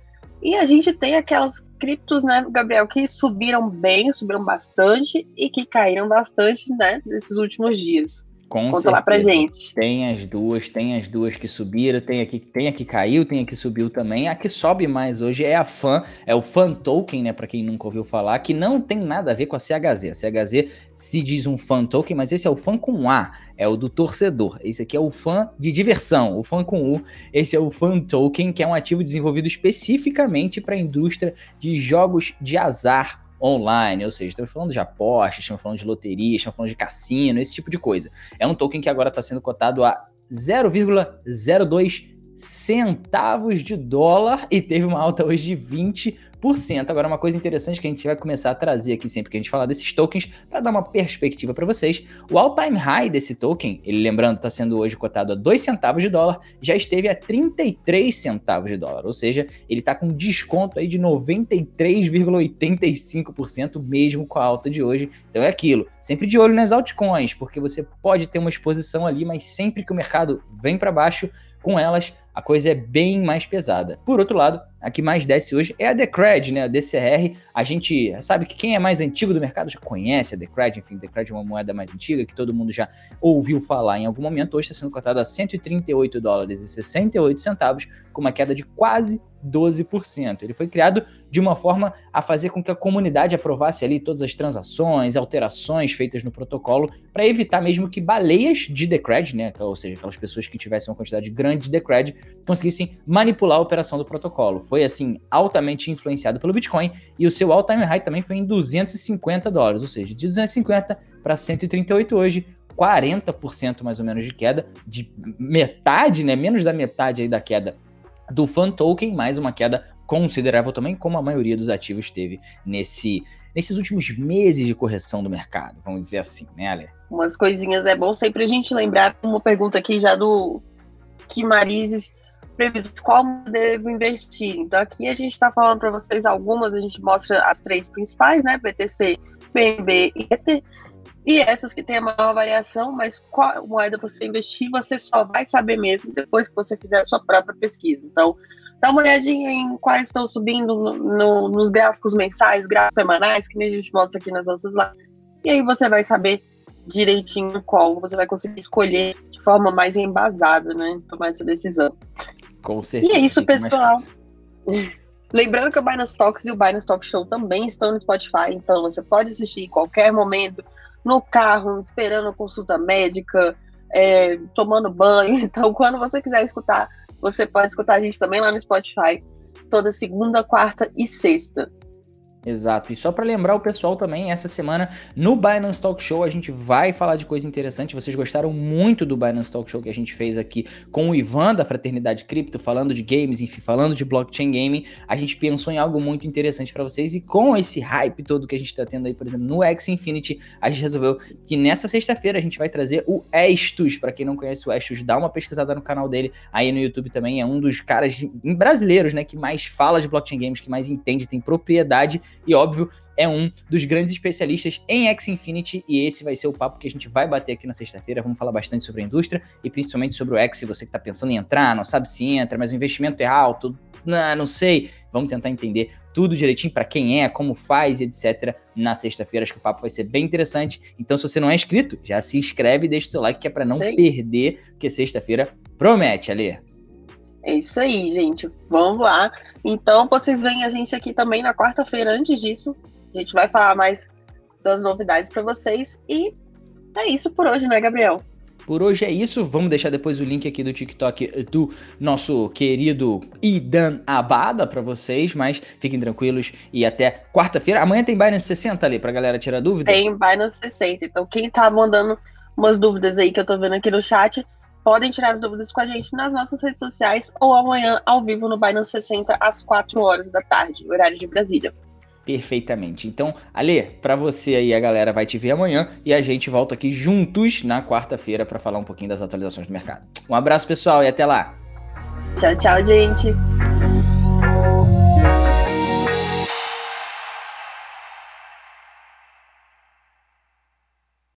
E 0.45 0.57
a 0.57 0.67
gente 0.67 0.93
tem 0.93 1.17
aquelas 1.17 1.65
criptos, 1.79 2.23
né, 2.23 2.47
Gabriel, 2.51 2.87
que 2.87 3.09
subiram 3.09 3.67
bem, 3.69 4.13
subiram 4.13 4.45
bastante 4.45 5.27
e 5.35 5.49
que 5.49 5.65
caíram 5.65 6.07
bastante, 6.07 6.71
né, 6.77 7.01
nesses 7.07 7.39
últimos 7.39 7.79
dias. 7.79 8.23
Com 8.55 8.67
Conta 8.67 8.83
certeza. 8.83 8.91
lá 8.93 9.03
pra 9.03 9.19
gente. 9.19 9.75
Tem 9.75 10.09
as 10.09 10.25
duas, 10.25 10.69
tem 10.69 10.95
as 10.95 11.09
duas 11.09 11.35
que 11.35 11.49
subiram, 11.49 12.01
tem 12.01 12.21
aqui, 12.21 12.39
tem 12.39 12.69
a 12.69 12.73
que 12.73 12.85
caiu, 12.85 13.25
tem 13.25 13.41
a 13.41 13.45
que 13.45 13.57
subiu 13.57 13.91
também. 13.91 14.29
A 14.29 14.37
que 14.37 14.49
sobe 14.49 14.87
mais 14.87 15.21
hoje 15.21 15.43
é 15.45 15.57
a 15.57 15.65
FAN, 15.65 16.05
é 16.25 16.37
o 16.37 16.41
FAN 16.41 16.73
Token, 16.73 17.25
né? 17.25 17.33
Pra 17.33 17.49
quem 17.49 17.65
nunca 17.65 17.89
ouviu 17.89 18.05
falar, 18.05 18.39
que 18.39 18.55
não 18.55 18.81
tem 18.81 18.99
nada 18.99 19.33
a 19.33 19.35
ver 19.35 19.47
com 19.47 19.57
a 19.57 19.59
CHZ. 19.59 20.05
A 20.05 20.15
CHZ 20.15 20.71
se 20.95 21.21
diz 21.21 21.49
um 21.49 21.59
FAN 21.59 21.85
Token, 21.85 22.17
mas 22.17 22.31
esse 22.31 22.47
é 22.47 22.51
o 22.51 22.55
FAN 22.55 22.79
com 22.79 23.11
A, 23.11 23.33
é 23.59 23.67
o 23.67 23.77
do 23.77 23.89
torcedor. 23.89 24.57
Esse 24.63 24.83
aqui 24.83 24.97
é 24.97 25.01
o 25.01 25.11
FAN 25.11 25.51
de 25.59 25.73
diversão, 25.73 26.39
o 26.39 26.45
FAN 26.45 26.63
com 26.63 26.95
U. 26.95 27.03
Esse 27.33 27.57
é 27.57 27.59
o 27.59 27.73
FAN 27.73 27.99
Token, 28.03 28.53
que 28.53 28.63
é 28.63 28.67
um 28.69 28.75
ativo 28.75 29.03
desenvolvido 29.03 29.49
especificamente 29.49 30.61
para 30.61 30.77
a 30.77 30.79
indústria 30.79 31.35
de 31.59 31.75
jogos 31.75 32.35
de 32.41 32.57
azar 32.57 33.24
online, 33.45 34.05
ou 34.05 34.11
seja, 34.11 34.31
estamos 34.31 34.51
falando 34.51 34.73
de 34.73 34.79
apostas, 34.79 35.41
estamos 35.41 35.61
falando 35.61 35.79
de 35.79 35.85
loteria, 35.85 36.37
estamos 36.37 36.57
falando 36.57 36.71
de 36.71 36.77
cassino, 36.77 37.39
esse 37.39 37.53
tipo 37.53 37.71
de 37.71 37.79
coisa. 37.79 38.11
É 38.39 38.47
um 38.47 38.55
token 38.55 38.81
que 38.81 38.89
agora 38.89 39.11
está 39.11 39.21
sendo 39.21 39.41
cotado 39.43 39.85
a 39.85 40.09
0,02 40.31 42.14
centavos 42.37 43.63
de 43.63 43.77
dólar 43.77 44.47
e 44.51 44.61
teve 44.61 44.85
uma 44.85 45.01
alta 45.01 45.25
hoje 45.25 45.45
de 45.45 45.55
20 45.55 46.19
Agora, 46.87 47.09
uma 47.09 47.17
coisa 47.17 47.39
interessante 47.39 47.81
que 47.81 47.87
a 47.87 47.91
gente 47.91 48.05
vai 48.05 48.15
começar 48.15 48.51
a 48.51 48.55
trazer 48.55 48.93
aqui 48.93 49.09
sempre 49.09 49.31
que 49.31 49.37
a 49.39 49.41
gente 49.41 49.49
falar 49.49 49.65
desses 49.65 49.91
tokens, 49.95 50.31
para 50.51 50.61
dar 50.61 50.71
uma 50.71 50.83
perspectiva 50.83 51.55
para 51.55 51.65
vocês, 51.65 52.05
o 52.31 52.39
all-time 52.39 52.77
high 52.77 53.09
desse 53.09 53.35
token, 53.35 53.81
ele 53.83 54.03
lembrando, 54.03 54.37
está 54.37 54.51
sendo 54.51 54.79
hoje 54.79 54.95
cotado 54.95 55.33
a 55.33 55.35
2 55.35 55.59
centavos 55.59 56.03
de 56.03 56.11
dólar, 56.11 56.41
já 56.61 56.77
esteve 56.77 57.09
a 57.09 57.15
33 57.15 58.15
centavos 58.15 58.71
de 58.71 58.77
dólar, 58.77 59.07
ou 59.07 59.13
seja, 59.15 59.47
ele 59.71 59.81
está 59.81 59.95
com 59.95 60.09
desconto 60.09 60.79
aí 60.79 60.87
de 60.87 60.99
93,85% 60.99 63.83
mesmo 63.83 64.27
com 64.27 64.39
a 64.39 64.45
alta 64.45 64.69
de 64.69 64.83
hoje. 64.83 65.09
Então 65.31 65.43
é 65.43 65.49
aquilo, 65.49 65.87
sempre 65.99 66.27
de 66.27 66.39
olho 66.39 66.53
nas 66.53 66.73
altcoins, 66.73 67.33
porque 67.33 67.59
você 67.59 67.89
pode 68.03 68.27
ter 68.27 68.39
uma 68.39 68.51
exposição 68.51 69.07
ali, 69.07 69.25
mas 69.25 69.45
sempre 69.45 69.83
que 69.83 69.93
o 69.93 69.97
mercado 69.97 70.43
vem 70.61 70.77
para 70.77 70.93
baixo, 70.93 71.31
com 71.63 71.79
elas 71.79 72.13
a 72.35 72.43
coisa 72.43 72.71
é 72.71 72.75
bem 72.75 73.23
mais 73.23 73.47
pesada. 73.47 74.01
Por 74.05 74.19
outro 74.19 74.37
lado, 74.37 74.61
a 74.81 74.91
que 74.91 75.01
mais 75.01 75.25
desce 75.25 75.55
hoje 75.55 75.75
é 75.79 75.89
a 75.89 75.93
Decred, 75.93 76.53
né? 76.53 76.65
A 76.65 76.67
DCR. 76.67 77.37
A 77.55 77.63
gente 77.63 78.15
sabe 78.21 78.45
que 78.45 78.57
quem 78.57 78.75
é 78.75 78.79
mais 78.79 79.01
antigo 79.01 79.33
do 79.33 79.41
mercado 79.41 79.71
já 79.71 79.79
conhece 79.79 80.35
a 80.35 80.39
Decred, 80.39 80.79
enfim, 80.79 80.97
Decred 80.97 81.31
é 81.31 81.35
uma 81.35 81.45
moeda 81.45 81.73
mais 81.73 81.95
antiga 81.95 82.27
que 82.27 82.35
todo 82.35 82.53
mundo 82.53 82.73
já 82.73 82.89
ouviu 83.21 83.61
falar 83.61 84.01
em 84.01 84.07
algum 84.07 84.21
momento. 84.21 84.57
Hoje 84.57 84.73
está 84.73 84.81
sendo 84.81 84.93
cotada 84.93 85.21
a 85.21 85.25
138 85.25 86.21
dólares 86.21 86.61
e 86.61 86.67
68 86.67 87.41
centavos, 87.41 87.89
com 88.13 88.21
uma 88.21 88.33
queda 88.33 88.55
de 88.55 88.65
quase 88.65 89.23
12%. 89.47 90.43
Ele 90.43 90.55
foi 90.55 90.67
criado 90.67 91.05
de 91.35 91.41
uma 91.41 91.57
forma 91.57 91.93
a 92.13 92.23
fazer 92.23 92.51
com 92.51 92.63
que 92.63 92.71
a 92.71 92.77
comunidade 92.77 93.35
aprovasse 93.35 93.85
ali 93.85 93.99
todas 93.99 94.23
as 94.23 94.33
transações, 94.35 95.17
alterações 95.17 95.91
feitas 95.91 96.23
no 96.23 96.31
protocolo, 96.31 96.89
para 97.13 97.27
evitar 97.27 97.61
mesmo 97.61 97.91
que 97.91 98.01
baleias 98.01 98.69
de 98.71 98.87
Decred, 98.87 99.35
né, 99.35 99.53
ou 99.59 99.75
seja, 99.75 99.97
aquelas 99.97 100.17
pessoas 100.17 100.47
que 100.47 100.57
tivessem 100.57 100.93
uma 100.93 100.97
quantidade 100.97 101.29
grande 101.31 101.65
de 101.65 101.71
Decred, 101.73 102.15
conseguissem 102.47 102.99
manipular 103.05 103.59
a 103.59 103.61
operação 103.61 103.99
do 103.99 104.05
protocolo. 104.05 104.61
Foi 104.61 104.85
assim 104.85 105.21
altamente 105.29 105.91
influenciado 105.91 106.39
pelo 106.39 106.53
Bitcoin 106.53 106.93
e 107.19 107.27
o 107.27 107.33
seu 107.33 107.53
all-time 107.53 107.83
high 107.83 107.99
também 107.99 108.23
foi 108.23 108.37
em 108.37 108.45
250 108.45 109.51
dólares, 109.51 109.83
ou 109.83 109.89
seja, 109.89 110.15
de 110.15 110.29
250 110.29 110.97
para 111.21 111.37
138 111.37 112.15
hoje, 112.15 112.47
40% 112.79 113.83
mais 113.83 113.99
ou 113.99 114.05
menos 114.05 114.23
de 114.23 114.33
queda, 114.33 114.69
de 114.87 115.11
metade, 115.37 116.23
né, 116.23 116.37
menos 116.37 116.63
da 116.63 116.73
metade 116.73 117.23
aí 117.23 117.29
da 117.29 117.41
queda 117.41 117.75
do 118.31 118.47
Fan 118.47 118.71
Token, 118.71 119.15
mais 119.15 119.37
uma 119.37 119.53
queda 119.53 119.94
considerável 120.07 120.73
também, 120.73 120.95
como 120.95 121.19
a 121.19 121.23
maioria 121.23 121.57
dos 121.57 121.69
ativos 121.69 122.11
teve 122.11 122.41
nesse, 122.65 123.23
nesses 123.55 123.77
últimos 123.77 124.17
meses 124.17 124.67
de 124.67 124.75
correção 124.75 125.23
do 125.23 125.31
mercado, 125.31 125.81
vamos 125.85 126.01
dizer 126.01 126.19
assim, 126.19 126.47
né, 126.57 126.69
Ale? 126.69 126.89
Umas 127.11 127.37
coisinhas 127.37 127.87
é 127.87 127.97
bom 127.97 128.13
sempre 128.13 128.45
a 128.45 128.47
gente 128.47 128.75
lembrar, 128.75 129.17
uma 129.23 129.41
pergunta 129.41 129.79
aqui 129.79 130.01
já 130.01 130.15
do 130.15 130.63
que 131.29 131.45
Marizes 131.45 132.15
previsto 132.57 133.03
qual 133.03 133.25
devo 133.51 133.91
investir. 133.91 134.57
Então 134.57 134.81
aqui 134.81 135.09
a 135.09 135.15
gente 135.15 135.33
está 135.33 135.51
falando 135.53 135.81
para 135.81 135.91
vocês 135.91 136.25
algumas, 136.25 136.75
a 136.75 136.81
gente 136.81 137.01
mostra 137.03 137.43
as 137.45 137.61
três 137.61 137.89
principais, 137.89 138.43
né, 138.43 138.59
BTC, 138.59 139.19
BNB 139.53 140.13
e 140.17 140.27
Ether. 140.31 140.63
E 141.27 141.41
essas 141.41 141.73
que 141.73 141.83
tem 141.83 141.97
a 141.97 142.01
maior 142.03 142.35
variação, 142.35 142.93
mas 142.93 143.19
qual 143.31 143.67
moeda 143.67 143.97
você 143.97 144.27
investir, 144.27 144.69
você 144.71 144.99
só 144.99 145.25
vai 145.25 145.47
saber 145.47 145.79
mesmo 145.79 146.13
depois 146.13 146.49
que 146.49 146.55
você 146.55 146.77
fizer 146.77 147.01
a 147.01 147.05
sua 147.05 147.25
própria 147.25 147.57
pesquisa. 147.59 148.03
Então, 148.05 148.37
dá 148.81 148.91
uma 148.91 149.01
olhadinha 149.01 149.51
em 149.51 149.77
quais 149.79 150.05
estão 150.05 150.27
subindo 150.27 150.75
no, 150.75 150.93
no, 150.93 151.49
nos 151.49 151.71
gráficos 151.71 152.15
mensais, 152.15 152.67
gráficos 152.67 152.95
semanais, 152.95 153.49
que 153.49 153.63
a 153.63 153.71
gente 153.71 153.93
mostra 153.93 154.21
aqui 154.21 154.31
nas 154.31 154.47
nossas 154.47 154.73
lives. 154.73 155.09
E 155.45 155.51
aí 155.51 155.63
você 155.63 155.89
vai 155.89 156.03
saber 156.03 156.43
direitinho 156.87 157.63
qual 157.63 158.01
você 158.01 158.17
vai 158.17 158.27
conseguir 158.27 158.61
escolher 158.61 159.17
de 159.31 159.43
forma 159.43 159.71
mais 159.71 159.97
embasada, 159.97 160.75
né? 160.75 161.01
Tomar 161.09 161.29
essa 161.29 161.45
decisão. 161.45 161.95
Com 162.63 162.83
certeza. 162.83 163.13
E 163.13 163.17
é 163.17 163.21
isso, 163.21 163.45
pessoal. 163.45 163.99
Lembrando 165.33 165.73
que 165.73 165.79
o 165.79 165.83
Binance 165.83 166.17
Talks 166.17 166.45
e 166.45 166.51
o 166.51 166.57
Binance 166.57 166.87
Talk 166.87 167.05
Show 167.05 167.27
também 167.27 167.67
estão 167.67 167.91
no 167.91 167.99
Spotify, 167.99 168.53
então 168.53 168.83
você 168.83 169.03
pode 169.03 169.31
assistir 169.31 169.65
em 169.65 169.69
qualquer 169.69 170.13
momento 170.13 170.65
no 171.05 171.21
carro, 171.21 171.81
esperando 171.81 172.33
consulta 172.33 172.79
médica, 172.79 173.57
é, 173.93 174.39
tomando 174.55 174.89
banho. 174.91 175.39
Então, 175.45 175.73
quando 175.75 175.99
você 175.99 176.23
quiser 176.23 176.45
escutar, 176.45 176.89
você 177.25 177.47
pode 177.47 177.69
escutar 177.69 177.95
a 177.95 178.01
gente 178.03 178.19
também 178.19 178.39
lá 178.39 178.53
no 178.53 178.61
Spotify, 178.61 179.25
toda 179.71 179.91
segunda, 179.91 180.45
quarta 180.45 180.93
e 180.95 181.07
sexta. 181.07 181.73
Exato. 182.47 182.93
E 182.93 182.97
só 182.97 183.11
para 183.11 183.25
lembrar 183.25 183.55
o 183.55 183.61
pessoal 183.61 183.97
também, 183.97 184.31
essa 184.31 184.49
semana 184.49 184.91
no 185.17 185.35
Binance 185.35 185.81
Talk 185.81 186.03
Show 186.03 186.23
a 186.23 186.29
gente 186.29 186.53
vai 186.53 186.93
falar 186.93 187.17
de 187.17 187.25
coisa 187.25 187.49
interessante. 187.49 187.95
Vocês 187.95 188.15
gostaram 188.15 188.53
muito 188.53 189.07
do 189.07 189.17
Binance 189.17 189.51
Talk 189.51 189.71
Show 189.71 189.81
que 189.81 189.89
a 189.89 189.95
gente 189.95 190.13
fez 190.13 190.37
aqui 190.37 190.67
com 190.91 191.09
o 191.09 191.15
Ivan 191.15 191.55
da 191.55 191.65
Fraternidade 191.65 192.27
Cripto, 192.27 192.59
falando 192.59 192.93
de 192.93 193.03
games, 193.03 193.41
enfim, 193.41 193.63
falando 193.63 193.95
de 193.95 194.05
blockchain 194.05 194.51
gaming. 194.51 194.85
A 195.09 195.17
gente 195.17 195.37
pensou 195.37 195.73
em 195.73 195.79
algo 195.79 195.99
muito 195.99 196.27
interessante 196.27 196.71
para 196.71 196.83
vocês 196.83 197.15
e 197.15 197.21
com 197.21 197.57
esse 197.57 197.81
hype 197.81 198.23
todo 198.23 198.47
que 198.47 198.55
a 198.55 198.59
gente 198.59 198.69
está 198.69 198.85
tendo 198.85 199.07
aí, 199.07 199.15
por 199.15 199.27
exemplo, 199.27 199.47
no 199.47 199.63
X 199.63 199.89
Infinity, 199.89 200.39
a 200.61 200.69
gente 200.69 200.83
resolveu 200.83 201.19
que 201.43 201.57
nessa 201.57 201.89
sexta-feira 201.89 202.39
a 202.39 202.43
gente 202.43 202.59
vai 202.59 202.69
trazer 202.69 203.05
o 203.07 203.23
Estus. 203.33 203.97
Para 203.97 204.13
quem 204.13 204.27
não 204.27 204.37
conhece 204.37 204.69
o 204.69 204.73
Estus, 204.73 205.03
dá 205.03 205.17
uma 205.17 205.31
pesquisada 205.31 205.75
no 205.75 205.81
canal 205.81 206.11
dele 206.11 206.31
aí 206.53 206.71
no 206.71 206.79
YouTube 206.79 207.09
também. 207.09 207.41
É 207.41 207.47
um 207.47 207.59
dos 207.59 207.81
caras 207.81 208.23
brasileiros, 208.55 209.15
né, 209.15 209.25
que 209.25 209.37
mais 209.37 209.65
fala 209.65 209.99
de 209.99 210.09
blockchain 210.09 210.39
games, 210.39 210.61
que 210.61 210.69
mais 210.69 210.89
entende, 210.89 211.27
tem 211.27 211.41
propriedade 211.41 212.21
e 212.47 212.55
óbvio, 212.55 212.91
é 213.17 213.29
um 213.29 213.51
dos 213.69 213.85
grandes 213.85 214.13
especialistas 214.13 214.83
em 214.89 215.09
X 215.09 215.29
Infinity 215.29 215.85
e 215.89 216.07
esse 216.07 216.25
vai 216.25 216.35
ser 216.37 216.49
o 216.49 216.53
papo 216.53 216.79
que 216.79 216.87
a 216.87 216.91
gente 216.91 217.09
vai 217.09 217.27
bater 217.27 217.53
aqui 217.53 217.67
na 217.67 217.73
sexta-feira. 217.73 218.23
Vamos 218.23 218.39
falar 218.39 218.53
bastante 218.53 218.85
sobre 218.85 219.03
a 219.03 219.05
indústria 219.05 219.43
e 219.63 219.71
principalmente 219.71 220.15
sobre 220.15 220.35
o 220.35 220.39
X, 220.39 220.59
se 220.59 220.67
você 220.67 220.85
que 220.85 220.89
está 220.89 220.99
pensando 220.99 221.31
em 221.31 221.37
entrar, 221.37 221.75
não 221.75 221.85
sabe 221.85 222.09
se 222.09 222.25
entra, 222.25 222.59
mas 222.59 222.73
o 222.73 222.75
investimento 222.75 223.21
é 223.21 223.27
alto, 223.27 223.79
não, 224.05 224.37
não 224.37 224.47
sei. 224.47 224.91
Vamos 225.13 225.31
tentar 225.31 225.49
entender 225.49 225.93
tudo 226.13 226.37
direitinho 226.37 226.73
para 226.73 226.85
quem 226.85 227.23
é, 227.23 227.29
como 227.29 227.55
faz, 227.55 228.01
etc. 228.01 228.55
Na 228.75 228.95
sexta-feira, 228.95 229.45
acho 229.45 229.53
que 229.53 229.59
o 229.59 229.63
papo 229.63 229.81
vai 229.81 229.91
ser 229.91 230.05
bem 230.05 230.25
interessante. 230.25 230.95
Então, 230.99 231.17
se 231.17 231.23
você 231.23 231.41
não 231.41 231.51
é 231.51 231.55
inscrito, 231.55 231.99
já 232.03 232.21
se 232.21 232.37
inscreve 232.39 232.87
e 232.87 232.89
deixa 232.89 233.09
o 233.09 233.11
seu 233.11 233.21
like, 233.21 233.41
que 233.41 233.47
é 233.47 233.51
para 233.51 233.65
não 233.65 233.79
Sim. 233.79 233.95
perder, 233.97 234.61
porque 234.71 234.91
sexta-feira 234.91 235.49
promete, 235.79 236.31
Ali. 236.31 236.59
É 237.45 237.55
isso 237.55 237.79
aí, 237.79 238.11
gente. 238.11 238.51
Vamos 238.71 239.01
lá. 239.01 239.31
Então, 239.63 240.09
vocês 240.09 240.41
veem 240.41 240.65
a 240.65 240.71
gente 240.71 240.97
aqui 240.97 241.13
também 241.13 241.43
na 241.43 241.55
quarta-feira. 241.55 242.11
Antes 242.11 242.41
disso, 242.41 242.75
a 243.15 243.19
gente 243.19 243.33
vai 243.33 243.47
falar 243.47 243.77
mais 243.77 244.09
das 244.63 244.83
novidades 244.83 245.29
para 245.29 245.43
vocês. 245.43 246.01
E 246.09 246.35
é 246.97 247.07
isso 247.07 247.31
por 247.31 247.47
hoje, 247.47 247.69
né, 247.69 247.81
Gabriel? 247.81 248.23
Por 248.67 248.83
hoje 248.83 249.05
é 249.05 249.11
isso. 249.11 249.45
Vamos 249.45 249.69
deixar 249.69 249.91
depois 249.91 250.21
o 250.21 250.25
link 250.25 250.49
aqui 250.49 250.65
do 250.65 250.73
TikTok 250.73 251.45
do 251.51 251.71
nosso 252.01 252.49
querido 252.51 253.21
Idan 253.43 254.01
Abada 254.07 254.67
para 254.67 254.81
vocês, 254.81 255.35
mas 255.35 255.61
fiquem 255.79 256.01
tranquilos 256.01 256.53
e 256.73 256.87
até 256.87 257.25
quarta-feira. 257.33 257.83
Amanhã 257.83 258.03
tem 258.03 258.17
Binance 258.17 258.47
60 258.47 258.87
ali 258.87 258.99
pra 258.99 259.13
galera 259.13 259.39
tirar 259.39 259.61
dúvida? 259.61 259.93
Tem 259.93 260.17
Binance 260.17 260.59
60. 260.59 261.05
Então 261.05 261.27
quem 261.27 261.51
tá 261.51 261.71
mandando 261.71 262.19
umas 262.57 262.79
dúvidas 262.79 263.19
aí 263.19 263.31
que 263.31 263.41
eu 263.41 263.45
tô 263.45 263.59
vendo 263.59 263.75
aqui 263.75 263.91
no 263.91 264.01
chat, 264.01 264.47
podem 264.85 265.11
tirar 265.11 265.33
as 265.33 265.41
dúvidas 265.41 265.73
com 265.73 265.81
a 265.81 265.87
gente 265.87 266.13
nas 266.13 266.35
nossas 266.35 266.63
redes 266.63 266.79
sociais 266.79 267.33
ou 267.41 267.55
amanhã 267.55 268.01
ao 268.05 268.23
vivo 268.23 268.49
no 268.49 268.59
Binance 268.59 268.91
60 268.91 269.37
às 269.41 269.63
4 269.63 269.99
horas 270.01 270.31
da 270.31 270.43
tarde, 270.43 270.85
horário 270.89 271.19
de 271.19 271.27
Brasília. 271.27 271.75
Perfeitamente. 272.25 273.07
Então, 273.07 273.35
Ale, 273.53 273.83
para 273.83 274.17
você 274.17 274.55
aí 274.55 274.73
a 274.73 274.81
galera 274.81 275.13
vai 275.13 275.27
te 275.27 275.37
ver 275.37 275.53
amanhã 275.53 275.91
e 276.05 276.13
a 276.13 276.23
gente 276.23 276.49
volta 276.49 276.75
aqui 276.75 276.91
juntos 276.91 277.63
na 277.63 277.83
quarta-feira 277.83 278.47
para 278.47 278.59
falar 278.59 278.79
um 278.79 278.85
pouquinho 278.85 279.11
das 279.11 279.21
atualizações 279.21 279.67
do 279.67 279.73
mercado. 279.73 280.07
Um 280.29 280.35
abraço, 280.35 280.67
pessoal, 280.67 281.03
e 281.03 281.09
até 281.09 281.27
lá. 281.27 281.55
Tchau, 282.37 282.57
tchau, 282.57 282.85
gente. 282.85 283.94